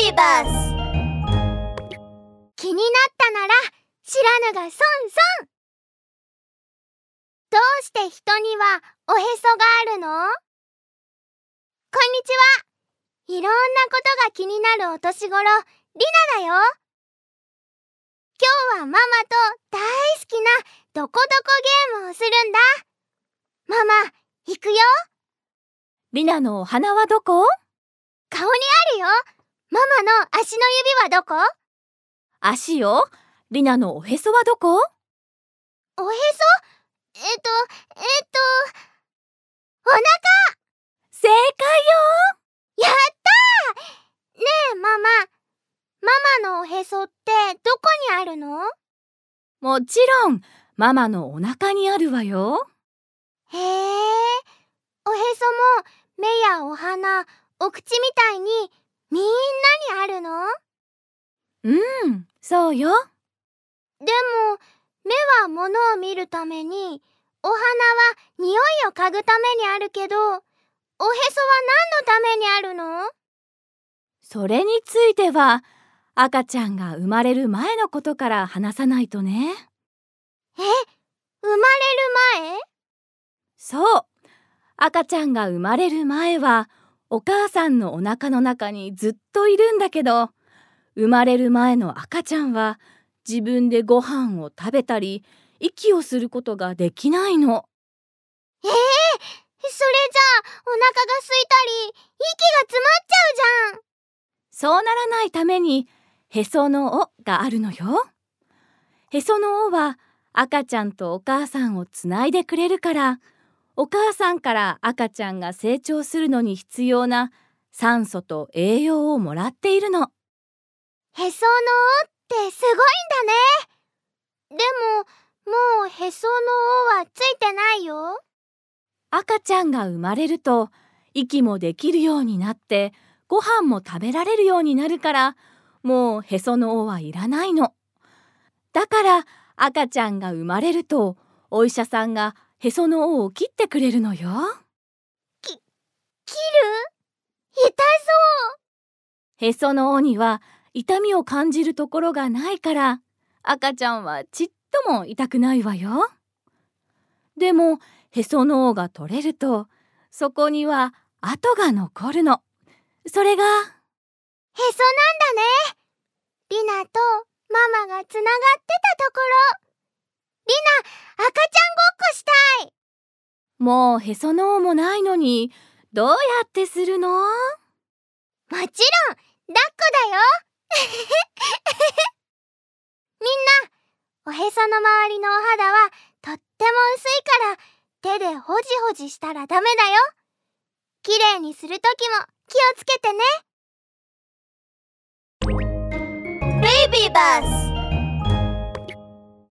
[0.00, 0.48] ビーバス
[2.56, 3.52] 気になったなら
[4.02, 4.80] 知らぬが損損
[7.50, 9.58] どうして人にはおへそが
[9.92, 10.08] あるの？
[11.92, 12.64] こんにちは。
[13.28, 13.52] いろんな
[13.90, 15.50] ことが気になるお年頃りな
[16.38, 16.54] だよ。
[18.40, 19.02] 今日はママと
[19.70, 20.50] 大好きな
[20.94, 21.52] どこどこ
[21.92, 22.58] ゲームをするんだ。
[23.66, 23.92] ママ
[24.46, 24.76] 行くよ。
[26.14, 27.46] りなのお花はどこ？
[28.30, 29.06] 顔にあるよ
[29.72, 30.62] ママの足の
[31.00, 31.34] 指はどこ？
[32.40, 33.08] 足よ。
[33.52, 34.74] りなのおへそはどこ？
[35.96, 36.18] おへそ？
[37.14, 37.50] えっと、
[37.96, 38.38] えっと、
[39.86, 40.02] お腹！
[41.12, 42.88] 正解よ。
[42.88, 43.80] やった！
[44.38, 45.08] ーねえママ、
[46.00, 46.08] マ
[46.42, 47.12] マのおへそって
[47.62, 47.80] どこ
[48.10, 48.58] にあるの？
[49.60, 50.40] もちろん
[50.76, 52.66] ママのお腹にあるわよ。
[53.52, 53.60] へえ、
[55.04, 55.44] おへそ
[55.78, 55.84] も
[56.18, 57.24] 目やお鼻、
[57.60, 58.50] お口みたいに
[59.10, 60.46] みんなにあるの？
[61.64, 61.72] う
[62.08, 62.90] んそうよ。
[64.00, 64.58] でも
[65.04, 67.02] 目は物を見るために
[67.42, 67.62] お花は
[68.38, 68.56] 匂い
[68.88, 70.42] を嗅ぐためにあるけどおへそは
[70.98, 71.10] 何
[72.00, 73.10] のためにあるの？
[74.22, 75.64] それについては
[76.14, 79.52] 赤ちゃんが生まれる前のことから話さないとね。
[80.58, 80.62] え
[81.42, 82.60] 生まれる前？
[83.56, 84.06] そう。
[84.76, 86.70] 赤ちゃんが生まれる前は
[87.12, 90.30] お母さんのお腹の中にずっといるんだけど
[90.94, 92.78] 生まれる前の赤ちゃんは
[93.28, 95.24] 自分でご飯を食べたり
[95.58, 97.64] 息をすることができないの。
[98.64, 100.88] ええそれじゃあお腹が
[101.26, 103.80] 空いたり息が詰まっちゃうじゃん。
[104.52, 105.88] そうならないために
[106.28, 108.06] へその緒があるのよ。
[109.10, 109.98] へその緒は
[110.32, 113.20] 赤ちゃんとお母さんをつないでくれるから
[113.82, 117.32] お母さんから赤ちゃんが成長するのに必要な
[117.72, 120.00] 酸素と栄養をもらっているの。
[120.00, 120.02] へ
[121.14, 122.76] その緒ってすごいん
[124.50, 124.58] だね。
[124.58, 124.64] で
[125.46, 126.32] ももうへその
[126.94, 128.20] 緒はついてないよ。
[129.10, 130.68] 赤ちゃんが生まれると
[131.14, 132.92] 息もできるようになって
[133.28, 135.36] ご飯も食べられるようになるから
[135.82, 137.72] もうへその緒はいらないの。
[138.74, 139.24] だから
[139.56, 141.16] 赤ちゃんが生まれると
[141.48, 144.30] お医者さんがへその緒を切ってくれるのよ。
[145.40, 145.60] き切る？
[147.54, 147.72] 痛そ
[149.42, 149.46] う。
[149.46, 150.42] へその緒には
[150.74, 153.00] 痛みを感じるところがないから
[153.42, 154.48] 赤ちゃんはちっ
[154.84, 156.10] とも痛くないわよ。
[157.38, 157.78] でも
[158.10, 159.66] へその緒が取れると
[160.10, 160.92] そこには
[161.22, 162.42] 跡が残るの。
[163.06, 163.72] それがへそなんだ
[165.34, 165.42] ね。
[166.50, 167.00] りなと
[167.48, 168.66] ママがつながって
[168.98, 169.20] たとこ
[169.56, 169.70] ろ。
[170.46, 170.52] り
[171.16, 171.89] な赤ちゃんご
[173.60, 175.52] もうへその緒もないのに
[175.92, 176.14] どうや
[176.46, 177.10] ってするの？
[177.10, 177.16] も
[178.50, 178.80] ちろん抱っこ
[179.92, 180.22] だよ。
[183.20, 183.34] みんな
[184.24, 185.90] おへその周りのお肌は
[186.22, 187.58] とっても薄いから
[188.00, 189.96] 手でほじほじしたらダメだよ。
[191.02, 192.16] きれいにするときも
[192.48, 193.22] 気をつけてね。
[196.62, 197.69] ベイビーバス